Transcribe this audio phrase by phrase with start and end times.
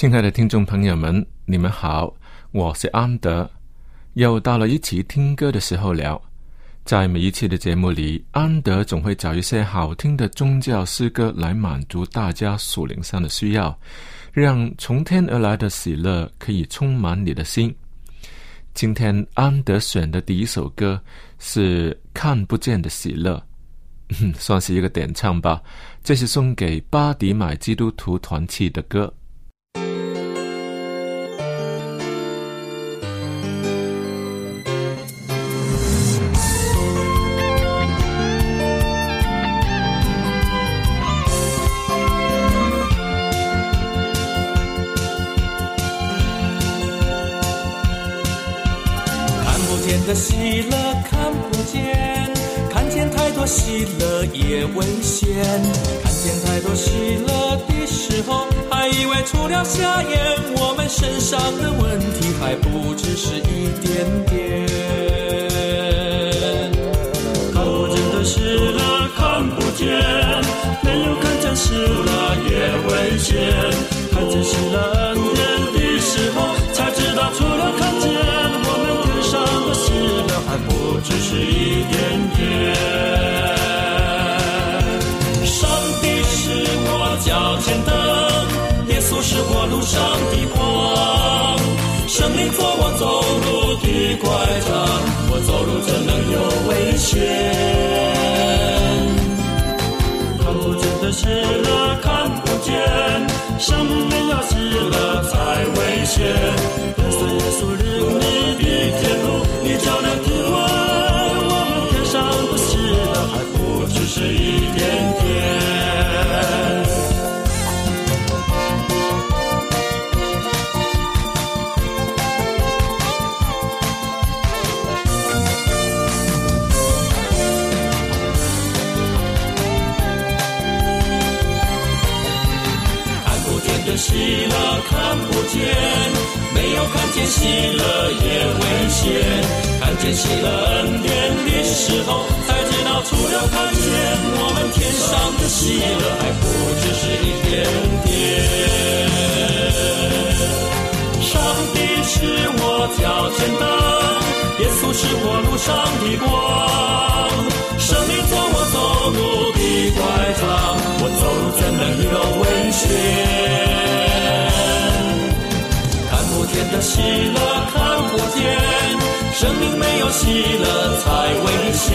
[0.00, 2.10] 亲爱的听众朋友们，你们好，
[2.52, 3.50] 我是安德。
[4.14, 6.18] 又到了一起听歌的时候了。
[6.86, 13.78] 在每一期的节目里，安德总会找一些好听的宗教诗歌来满足大家属灵上的需要，
[14.32, 17.70] 让从天而来的喜乐可以充满你的心。
[18.72, 20.98] 今天安德选的第一首歌
[21.38, 23.36] 是《看不见的喜乐》，
[24.40, 25.62] 算是一个点唱吧。
[26.02, 29.12] 这是送给巴迪买基督徒团契的歌。
[53.50, 55.26] 喜乐也危险。
[56.04, 60.14] 看见太多喜乐的时候，还以为除了瞎眼，
[60.56, 64.30] 我们身上的问题还不只是一点点。
[67.52, 68.78] 看不见的喜乐
[69.16, 69.82] 看不见，
[70.84, 72.08] 没有看见喜乐
[72.46, 72.50] 也
[72.86, 73.28] 危险。
[74.12, 75.38] 看见喜乐恩典
[75.74, 78.06] 的时候，才知道除了看见。
[78.62, 79.34] 我们身上
[79.66, 79.82] 的失
[80.28, 80.68] 乐还不
[81.02, 81.92] 只是一点
[82.36, 82.99] 点。
[87.20, 87.94] 脚前灯，
[88.88, 90.00] 耶稣是我路上
[90.30, 90.58] 的光。
[92.08, 93.04] 生命做我走
[93.44, 93.86] 路的
[94.16, 94.28] 拐
[94.66, 94.70] 杖，
[95.30, 96.36] 我走路怎能有
[96.68, 97.20] 危险？
[100.42, 101.68] 看不见的死了
[102.02, 102.08] 看
[102.40, 102.72] 不见，
[103.58, 105.34] 生命要死了才
[105.76, 106.16] 危险。
[106.96, 107.84] 跟随耶稣领
[108.18, 108.24] 你
[108.56, 108.62] 的
[108.98, 109.26] 天路，
[109.62, 110.79] 你就能体会。
[166.70, 167.38] 的喜乐，
[167.72, 167.78] 看
[168.10, 168.40] 不见。
[169.32, 171.08] 生命没有喜乐才
[171.44, 171.88] 危险，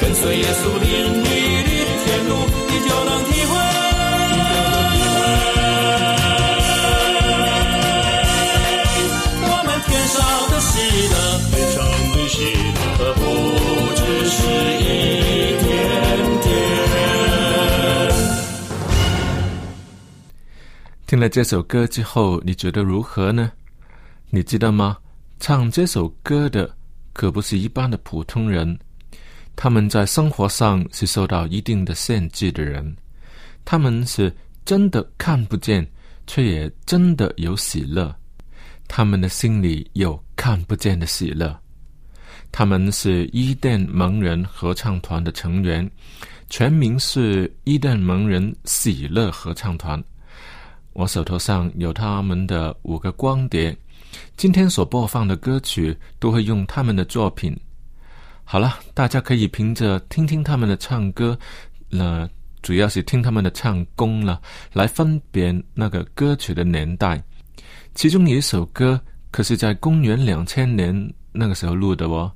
[0.00, 0.88] 跟随耶稣领
[1.22, 1.24] 你
[1.62, 1.70] 的
[2.04, 2.30] 天路，
[2.68, 3.50] 你就能体会。
[9.44, 10.16] 我们天上
[10.50, 10.72] 的喜
[11.12, 11.14] 乐，
[11.50, 11.76] 天上
[12.14, 12.36] 的喜
[12.72, 13.20] 乐，可不
[13.96, 14.00] 只
[14.30, 14.36] 是
[14.78, 14.82] 一
[15.62, 15.66] 点
[16.42, 16.50] 点。
[21.06, 23.52] 听了这首歌之后，你觉得如何呢？
[24.34, 24.96] 你知道吗？
[25.40, 26.74] 唱这首歌的
[27.12, 28.78] 可不是一般的普通人，
[29.54, 32.96] 他们在生活上是受到一定的限制的人，
[33.62, 34.34] 他们是
[34.64, 35.86] 真的看不见，
[36.26, 38.10] 却也真的有喜乐。
[38.88, 41.54] 他们的心里有看不见的喜乐。
[42.50, 45.90] 他们是伊甸蒙人合唱团的成员，
[46.48, 50.02] 全名是伊甸蒙人喜乐合唱团。
[50.94, 53.76] 我手头上有他们的五个光碟，
[54.36, 57.56] 今天所播放的歌曲都会用他们的作品。
[58.44, 61.38] 好了，大家可以凭着听听他们的唱歌，
[61.88, 62.28] 那
[62.60, 64.40] 主要是听他们的唱功了，
[64.72, 67.22] 来分辨那个歌曲的年代。
[67.94, 69.00] 其中有一首歌，
[69.30, 72.30] 可是在公元两千年那个时候录的哦。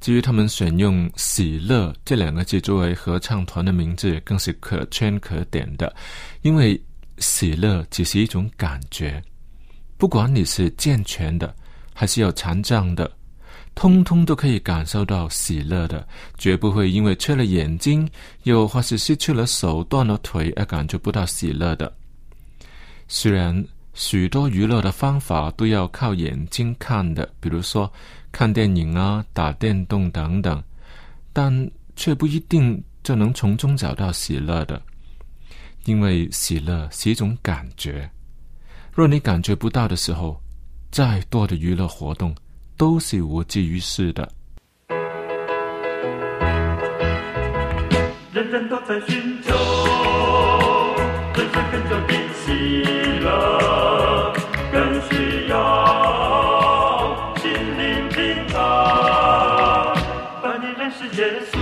[0.00, 5.94] 至于他们选用“喜乐”这两个字作为合唱团的名字，更是可圈可点的，
[6.40, 6.80] 因为
[7.18, 9.22] 喜乐只是一种感觉，
[10.00, 11.54] 不管你是健全的，
[11.92, 13.08] 还是有残障的。
[13.74, 16.08] 通通都可以感受到喜乐的，
[16.38, 18.08] 绝不会因为缺了眼睛，
[18.44, 21.92] 又或是失去了手、断了腿而感觉不到喜乐的。
[23.08, 23.62] 虽然
[23.92, 27.92] 许多娱乐的方法都要靠眼睛看的，比如说
[28.32, 30.62] 看电影啊、打电动等等，
[31.30, 34.80] 但却不一定就能从中找到喜乐的，
[35.84, 38.10] 因为喜乐是一种感觉。
[38.92, 40.40] 若你感觉不到的时候，
[40.90, 42.34] 再多的娱乐活动。
[42.80, 44.26] 都是无济于事的。
[48.32, 49.52] 人人都在寻求
[51.34, 52.48] 人生更久的喜
[53.20, 54.32] 乐，
[54.72, 55.54] 更需要
[57.36, 58.18] 心灵平
[58.56, 58.58] 安。
[60.42, 61.20] 把你认识耶
[61.52, 61.59] 稣，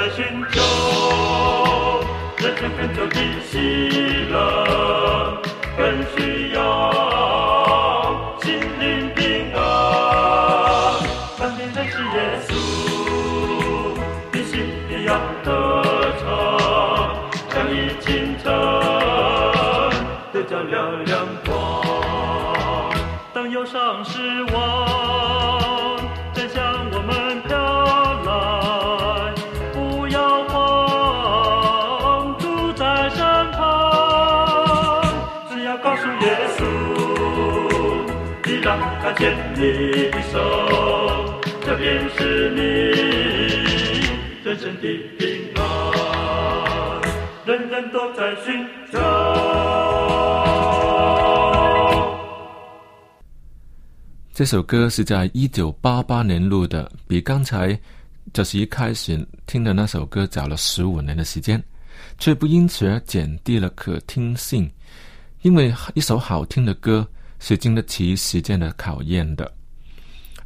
[0.00, 0.58] 在寻求。
[2.38, 3.52] 人生更久的喜
[4.30, 5.42] 乐，
[5.76, 6.58] 更需要
[8.40, 9.60] 心灵平安。
[11.38, 12.50] 当你认识耶稣，
[14.32, 14.52] 你心
[14.88, 15.84] 里要歌
[16.18, 16.24] 唱，
[17.50, 18.08] 像一清
[18.42, 18.50] 晨
[20.32, 21.14] 得照亮阳
[21.44, 21.50] 光。
[23.34, 24.99] 当忧伤失望。
[39.02, 39.60] 他牵你
[40.10, 40.38] 的手，
[41.64, 42.60] 这便是你
[44.44, 44.82] 人生的
[45.18, 45.26] 平
[45.56, 45.60] 安。
[47.46, 48.98] 人人都在寻找。
[54.32, 57.78] 这首歌是在一九八八年录的，比刚才
[58.32, 61.62] 就是一开始听的那首歌早了十五年的时间，
[62.18, 64.70] 却不因此而减低了可听性，
[65.42, 67.06] 因为一首好听的歌。
[67.40, 69.52] 是经得起时间的考验的，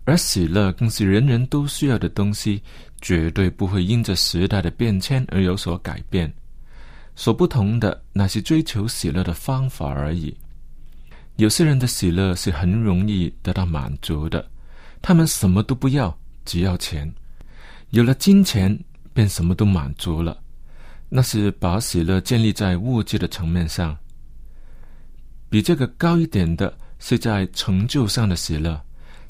[0.05, 2.63] 而喜乐更是人人都需要的东西，
[3.03, 6.33] 绝对不会因着时代的变迁而有所改变。
[7.17, 10.35] 所不同的，乃是追求喜乐的方法而已。
[11.37, 14.49] 有些人的喜乐是很容易得到满足的，
[15.03, 17.13] 他们什么都不要，只要钱。
[17.91, 18.77] 有了金钱，
[19.13, 20.41] 便什么都满足了。
[21.09, 23.97] 那是把喜乐建立在物质的层面上，
[25.49, 26.73] 比这个高一点的。
[26.99, 28.81] 是在成就上的喜乐。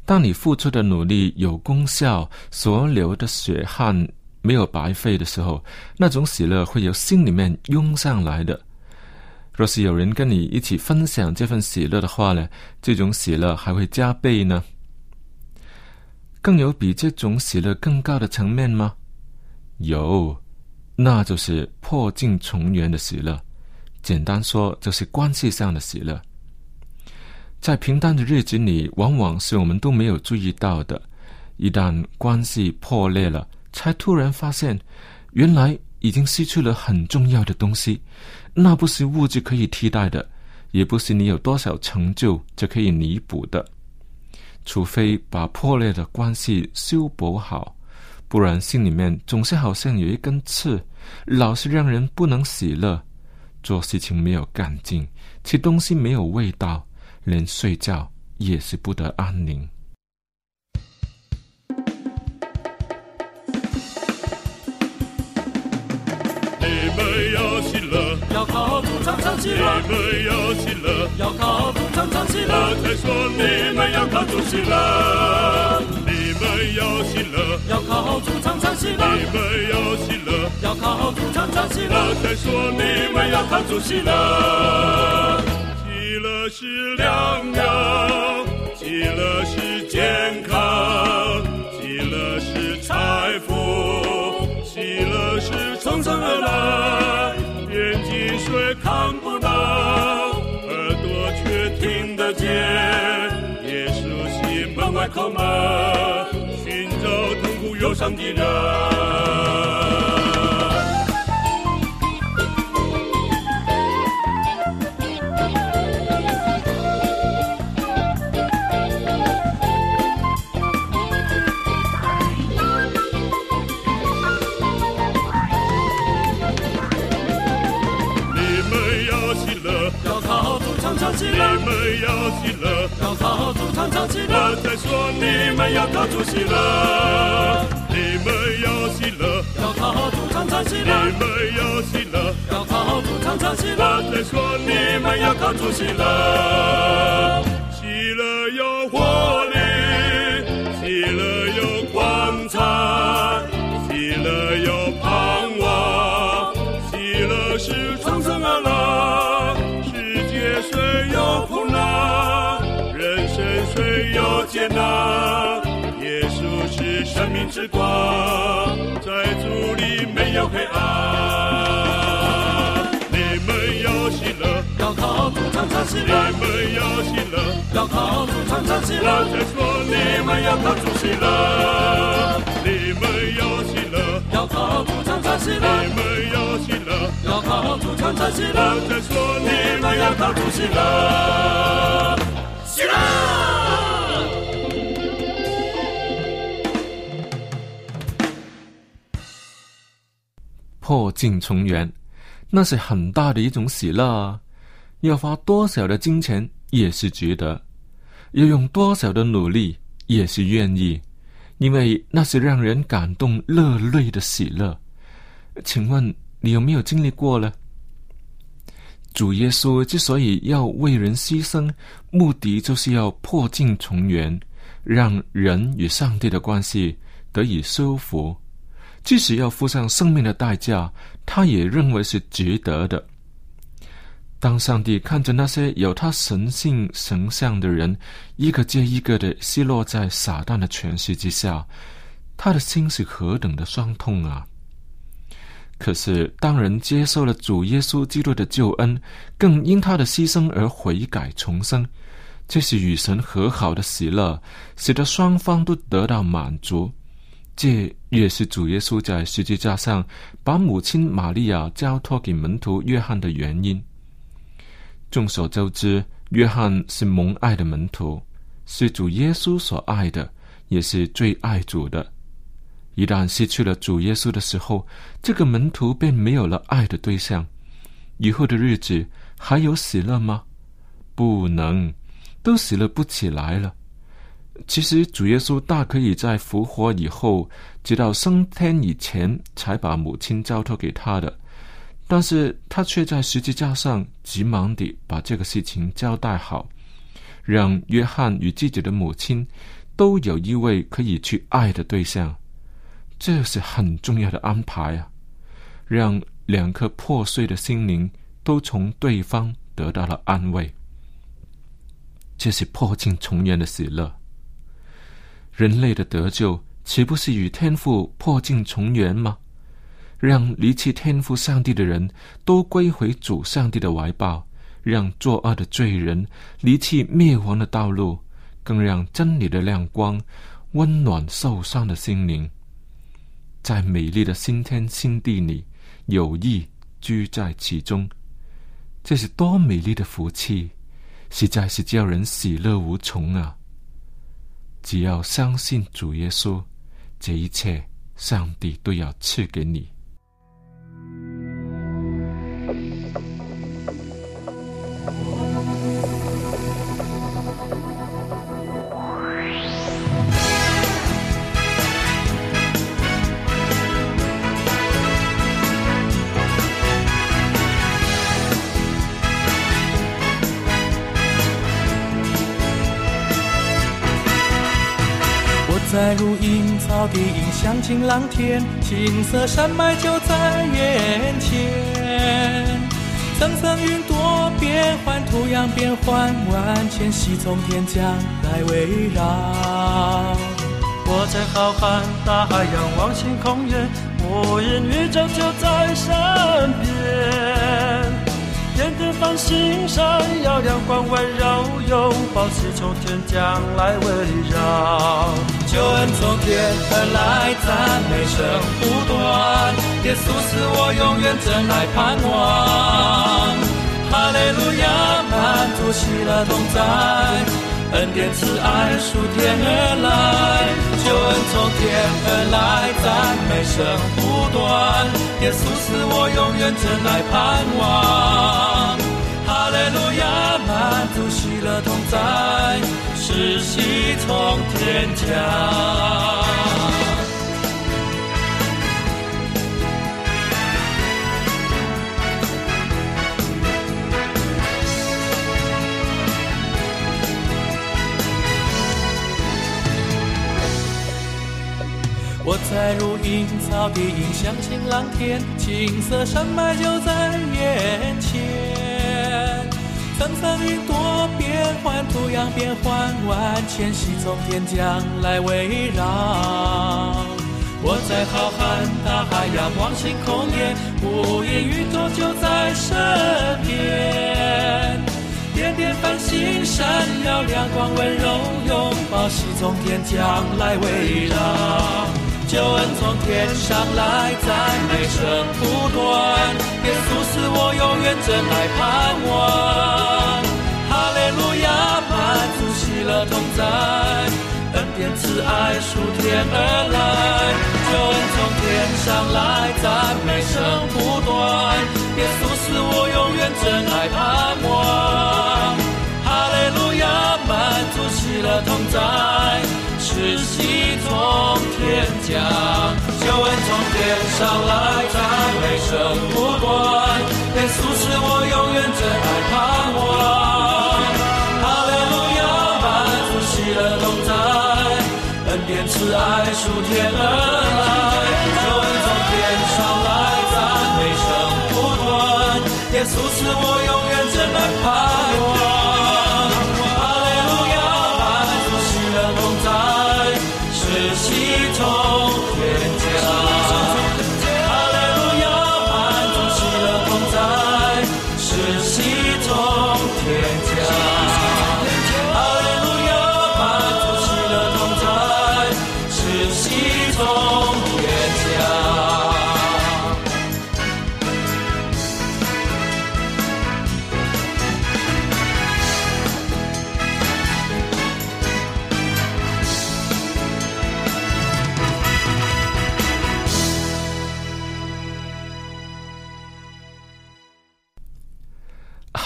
[0.05, 4.07] 当你付出的努力有功效，所流的血汗
[4.43, 5.65] 没有白费的时候，
[5.97, 8.61] 那种喜乐会由心里面涌上来的。
[9.55, 12.49] 若是有人跟你一起分享这份喜乐的话呢，
[12.83, 14.63] 这种喜乐还会加倍呢。
[16.43, 18.93] 更有比这种喜乐更高的层面吗？
[19.79, 20.37] 有，
[20.97, 23.41] 那就是破镜重圆的喜乐。
[24.03, 26.21] 简单说，就是关系上的喜乐。
[27.65, 31.01] 在平淡的日子里，往往是我们都没有注意到的。
[31.57, 34.79] 一旦关系破裂了，才突然发现，
[35.33, 37.99] 原来已经失去了很重要的东西。
[38.53, 40.29] 那不是物质可以替代的，
[40.73, 43.65] 也不是你有多少成就就可以弥补的。
[44.67, 47.75] 除非把破裂的关系修补好，
[48.29, 50.79] 不然心里面总是好像有一根刺，
[51.25, 53.03] 老是让人不能喜乐。
[53.63, 55.09] 做事情没有干劲，
[55.45, 56.87] 吃东西没有味道。
[57.25, 59.67] 连睡觉也是不得安宁。
[66.61, 66.67] 你
[66.97, 79.41] 们要喜乐，要靠主常常喜乐，你们要喜乐，要靠主常常喜乐，我才说你们要靠主喜乐，你们要喜乐，要靠主常常喜乐，你们
[79.71, 85.54] 要喜乐，要靠主常常喜乐，我才说你们要靠主喜乐，喜乐
[86.57, 88.47] 是良药，
[88.77, 91.43] 喜乐是健康，
[91.73, 93.53] 喜乐是财富，
[94.63, 97.35] 喜乐是从生而来，
[97.75, 102.47] 眼睛虽看不到，耳朵却听得见。
[103.67, 105.43] 耶稣是门外叩门，
[106.65, 107.09] 寻找
[107.43, 109.94] 痛苦忧伤的人。
[133.91, 138.33] 靠主常常喜乐，我在说你们要靠主席了，你们
[138.65, 141.23] 要喜乐，要靠主唱唱喜你，们
[141.57, 142.35] 要喜乐。
[142.51, 147.45] 要靠主唱唱喜乐，我在说你们要靠主喜乐，
[167.25, 167.81] 生命之光，
[169.01, 170.77] 在主里没有黑暗。
[173.09, 173.17] 你
[173.47, 176.13] 们要喜乐，要靠主常常喜你，们
[176.75, 177.39] 要喜乐。
[177.73, 183.03] 要靠主常常喜我乐，在说你们要靠主喜乐，你们
[183.39, 187.09] 要喜乐，要靠主常常喜你，们要喜乐。
[187.25, 192.19] 要靠主常常喜乐，我在说你们要靠主喜乐，
[192.67, 193.64] 喜乐。
[200.85, 201.91] 破镜重圆，
[202.51, 204.39] 那是很大的一种喜乐啊！
[205.01, 207.59] 要花多少的金钱也是值得，
[208.33, 209.75] 要用多少的努力
[210.09, 211.01] 也是愿意，
[211.57, 214.79] 因为那是让人感动热泪的喜乐。
[215.65, 217.51] 请问你有没有经历过呢？
[219.15, 221.73] 主耶稣之所以要为人牺牲，
[222.11, 224.39] 目的就是要破镜重圆，
[224.83, 226.95] 让人与上帝的关系
[227.33, 228.37] 得以修复。
[229.05, 230.91] 即使要付上生命的代价，
[231.25, 233.07] 他也认为是值得的。
[234.41, 237.97] 当上帝看着那些有他神性神像的人，
[238.37, 241.67] 一个接一个的奚落在撒旦的权势之下，
[242.37, 244.47] 他的心是何等的伤痛啊！
[245.79, 249.01] 可是，当人接受了主耶稣基督的救恩，
[249.37, 251.87] 更因他的牺牲而悔改重生，
[252.47, 254.41] 这是与神和好的喜乐，
[254.77, 256.91] 使得双方都得到满足。
[257.57, 260.05] 这也是主耶稣在十字架上
[260.43, 263.81] 把母亲玛利亚交托给门徒约翰的原因。
[265.11, 268.21] 众所周知，约翰是蒙爱的门徒，
[268.67, 270.29] 是主耶稣所爱的，
[270.69, 272.13] 也是最爱主的。
[272.97, 274.85] 一旦失去了主耶稣的时候，
[275.23, 277.47] 这个门徒便没有了爱的对象。
[278.19, 279.07] 以后的日子
[279.39, 280.43] 还有喜乐吗？
[281.15, 281.93] 不能，
[282.43, 283.73] 都喜乐不起来了。
[284.67, 287.49] 其实主耶稣大可以在复活以后，
[287.83, 291.39] 直到升天以前，才把母亲交托给他的，
[292.07, 296.69] 但是他却在十字架上急忙地把这个事情交代好，
[297.43, 299.47] 让约翰与自己的母亲
[299.97, 302.35] 都有一位可以去爱的对象，
[303.19, 305.09] 这是很重要的安排啊！
[305.87, 308.09] 让两颗破碎的心灵
[308.43, 310.73] 都从对方得到了安慰，
[312.39, 314.11] 这是破镜重圆的喜乐。
[315.57, 319.39] 人类的得救岂不是与天父破镜重圆吗？
[320.19, 322.11] 让离弃天父上帝的人
[322.45, 324.45] 都归回主上帝的怀抱，
[324.83, 326.27] 让作恶的罪人
[326.61, 328.19] 离弃灭亡的道路，
[328.63, 330.21] 更让真理的亮光
[330.73, 332.51] 温暖受伤的心灵。
[333.63, 335.65] 在美丽的新天新地里，
[336.07, 336.67] 有意
[337.01, 338.09] 居在其中，
[339.05, 340.69] 这是多美丽的福气，
[341.31, 343.57] 实在是叫人喜乐无穷啊！
[344.85, 346.63] 只要相信主耶稣，
[347.19, 347.83] 这一切
[348.17, 349.91] 上帝都要赐给你。
[376.05, 382.67] 在如茵草地，映响晴朗天，青色山脉就在眼前。
[383.39, 388.05] 层层云朵变幻，图样变幻，万千喜从天降
[388.43, 389.25] 来围绕。
[391.07, 393.89] 我在浩瀚大海仰望星空远，
[394.29, 396.13] 无垠宇宙就在身
[396.83, 398.13] 边。
[398.77, 400.05] 点点繁星闪
[400.43, 404.07] 耀，阳光温柔拥抱，是从天降来围
[404.53, 405.31] 绕。
[405.75, 406.55] 救恩从天
[406.93, 408.39] 而来，赞美声
[408.79, 409.19] 不断。
[410.07, 412.31] 耶稣是我永远真爱盼望。
[414.07, 414.87] 哈利路亚，
[415.27, 415.35] 满
[415.75, 416.79] 足喜乐同在。
[417.91, 420.71] 恩典慈爱属天而来，
[421.03, 421.83] 救恩从天
[422.23, 423.83] 而来，赞美声
[424.15, 424.63] 不断。
[425.43, 427.35] 耶稣是我永远真爱盼
[427.81, 427.83] 望。
[429.45, 430.23] 哈利路亚，
[430.69, 430.71] 满
[431.17, 432.15] 足喜乐同在，
[433.27, 433.81] 是喜
[434.27, 435.25] 从天降。
[452.47, 458.74] 我在如茵草地，映响晴朗天，青色山脉就在眼前。
[460.19, 466.05] 层层云朵变幻，图样变幻，万千喜从天降来围绕。
[467.83, 468.59] 我在浩瀚
[469.05, 472.97] 大海仰望星空夜，无垠宇宙就在身
[473.67, 475.01] 边。
[475.55, 476.87] 点点繁星闪
[477.25, 482.24] 耀，亮光温柔拥抱，喜从天降来围绕。
[482.47, 484.49] 救恩从天上来，赞
[484.89, 485.23] 美声
[485.59, 485.99] 不断。
[486.85, 488.81] 耶稣是我永远真爱盼
[489.27, 489.33] 望。
[490.91, 491.67] 哈利路亚，
[492.11, 492.13] 满
[492.59, 493.65] 足喜乐同在，
[494.75, 496.57] 恩典慈爱属天而
[496.95, 496.97] 来。
[497.91, 498.63] 救恩从天
[499.03, 499.85] 上来，赞
[500.27, 500.55] 美声
[500.93, 501.33] 不断。
[502.19, 504.17] 耶稣是我永远真爱盼
[504.69, 504.71] 望。
[506.25, 507.03] 哈利路亚，
[507.49, 507.53] 满
[507.97, 509.74] 足喜乐同在。
[510.25, 510.57] 是喜
[511.05, 511.13] 从
[511.77, 512.33] 天降，
[513.21, 513.95] 救恩从天
[514.39, 514.73] 上来，
[515.13, 515.17] 赞
[515.61, 515.93] 美声
[516.33, 516.35] 不
[516.65, 516.67] 断。
[517.57, 519.55] 耶稣是我永远真爱盼
[519.95, 520.03] 望。
[521.61, 522.43] 哈利路亚，
[522.81, 522.85] 满
[523.29, 524.33] 足喜乐同在，
[525.51, 526.19] 恩典慈爱
[526.55, 527.85] 属天而来。
[528.65, 529.33] 救恩从天
[529.77, 530.09] 上来，
[530.55, 530.57] 赞
[530.97, 531.25] 美声
[531.69, 532.09] 不断。
[532.95, 534.89] 耶稣是我永远真爱盼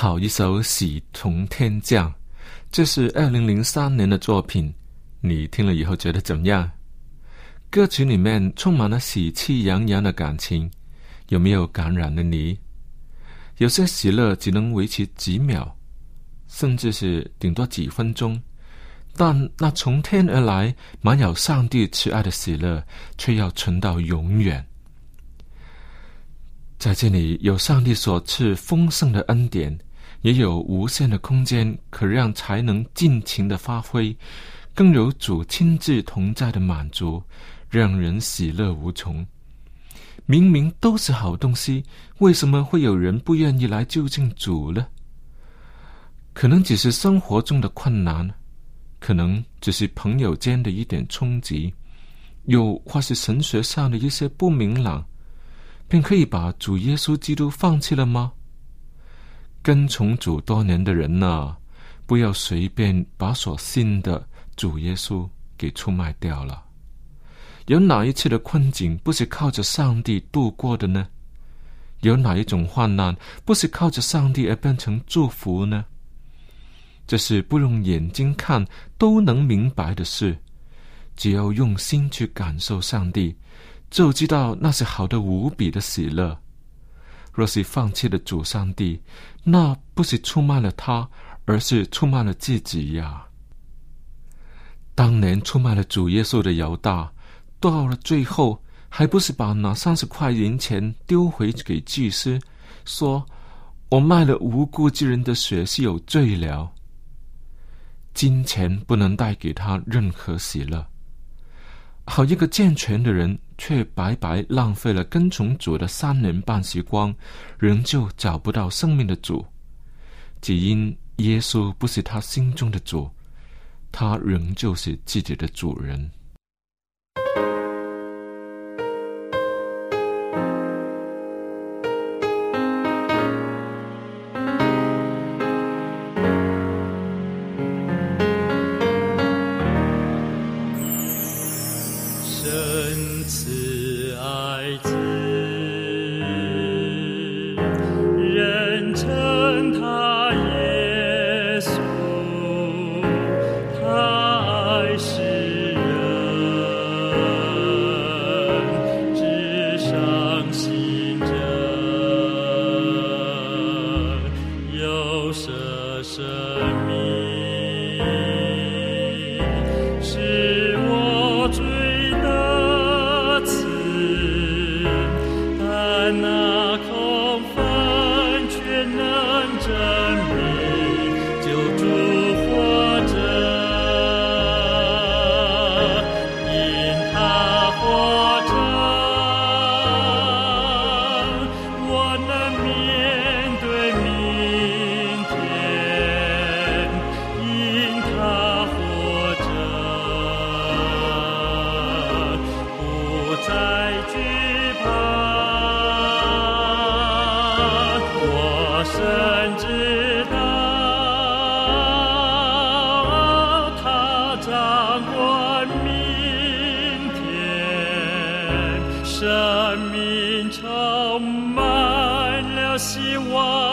[0.01, 2.09] 好一首《喜从天降》，
[2.71, 4.73] 这是二零零三年的作品。
[5.21, 6.71] 你听了以后觉得怎么样？
[7.69, 10.71] 歌曲里面充满了喜气洋洋的感情，
[11.31, 12.57] 有没有感染了你？
[13.57, 15.77] 有些喜乐只能维持几秒，
[16.47, 18.41] 甚至是顶多几分钟，
[19.17, 22.81] 但那从天而来、满有上帝慈爱的喜乐，
[23.17, 24.65] 却要存到永远。
[26.79, 29.77] 在这里有上帝所赐丰盛的恩典。
[30.23, 34.15] 也有无限的空间，可让才能尽情的发挥；
[34.75, 37.23] 更有主亲自同在的满足，
[37.71, 39.25] 让人喜乐无穷。
[40.27, 41.83] 明明都是好东西，
[42.19, 44.87] 为什么会有人不愿意来就近主呢？
[46.35, 48.29] 可能只是生活中的困难，
[48.99, 51.73] 可能只是朋友间的一点冲击，
[52.45, 55.05] 又或是神学上的一些不明朗，
[55.89, 58.33] 便可以把主耶稣基督放弃了吗？
[59.69, 61.55] 跟从主多年的人呐，
[62.07, 64.27] 不要随便把所信的
[64.57, 65.29] 主耶稣
[65.59, 66.65] 给出卖掉了。
[67.67, 71.07] 有哪一次的困境不是靠着上帝度过的呢？
[72.01, 75.85] 有哪一种患难不是靠着上帝而变成祝福呢？
[77.07, 80.35] 这是不用眼睛看都能明白的事。
[81.15, 83.37] 只要用心去感受上帝，
[83.91, 86.41] 就知道那是好的无比的喜乐。
[87.35, 89.01] 若是放弃了主上帝，
[89.51, 91.09] 那不是出卖了他，
[91.47, 93.25] 而是出卖了自己呀。
[94.95, 97.11] 当年出卖了主耶稣的犹大，
[97.59, 102.39] 到了最后，还不是把那三十块银钱丢回给祭司，
[102.85, 103.25] 说
[103.89, 106.71] ：“我卖了无辜之人的血是有罪了。”
[108.13, 110.87] 金钱不能带给他任何喜乐。
[112.11, 117.15] 好一个健全的人，却白白浪费了跟从主的三年半时光，
[117.59, 119.45] 仍旧找不到生命的主，
[120.41, 123.09] 只因耶稣不是他心中的主。
[123.93, 126.11] 他仍旧是自己的主人。
[160.53, 160.88] 上
[219.21, 219.27] 生
[219.91, 223.68] 命充满了希望，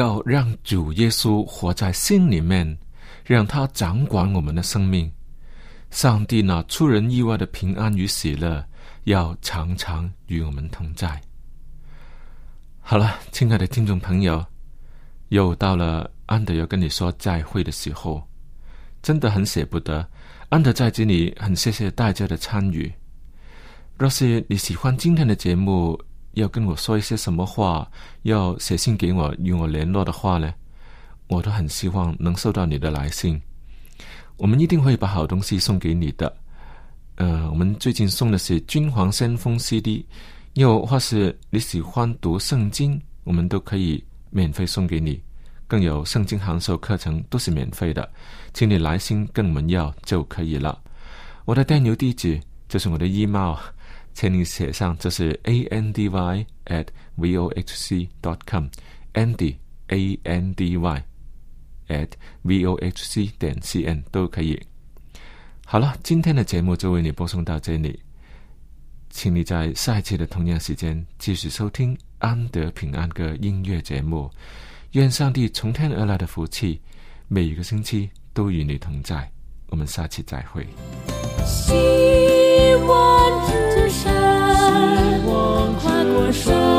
[0.00, 2.78] 要让主耶稣活在心里面，
[3.22, 5.12] 让他掌管我们的生命。
[5.90, 8.64] 上帝那出人意外的平安与喜乐，
[9.04, 11.20] 要常常与我们同在。
[12.80, 14.42] 好了，亲爱的听众朋友，
[15.28, 18.26] 又到了安德要跟你说再会的时候，
[19.02, 20.08] 真的很舍不得。
[20.48, 22.90] 安德在这里很谢谢大家的参与。
[23.98, 26.00] 若是你喜欢今天的节目，
[26.32, 27.90] 要跟我说一些什么话，
[28.22, 30.52] 要写信给我与我联络的话呢，
[31.26, 33.40] 我都很希望能收到你的来信。
[34.36, 36.34] 我们一定会把好东西送给你的。
[37.16, 39.98] 呃，我们最近送的是《君皇先锋 CD》，
[40.54, 45.20] 又或是你喜欢读圣经，我们都可以免费送给你。
[45.66, 48.10] 更有圣经函授课程都是免费的，
[48.54, 50.80] 请你来信跟我们要就可以了。
[51.44, 53.56] 我的电邮地址就是我的 email。
[54.12, 59.56] 请你写上，这是 a n d y at v o h c dot com，Andy
[59.88, 61.04] a n d y
[61.88, 62.08] at
[62.42, 64.60] v o h c 点 c n 都可以。
[65.64, 68.00] 好了，今天的节目就为你播送到这里，
[69.08, 74.30] 请你在下一期的同样时间继续收听安德平安歌音乐节目。
[74.92, 76.80] 愿上帝从天而来的福气，
[77.28, 79.30] 每一个星期都与你同在。
[79.68, 80.66] 我们下期再会。
[81.46, 81.72] 希
[82.88, 83.69] 望之，
[85.82, 86.69] 跨过山。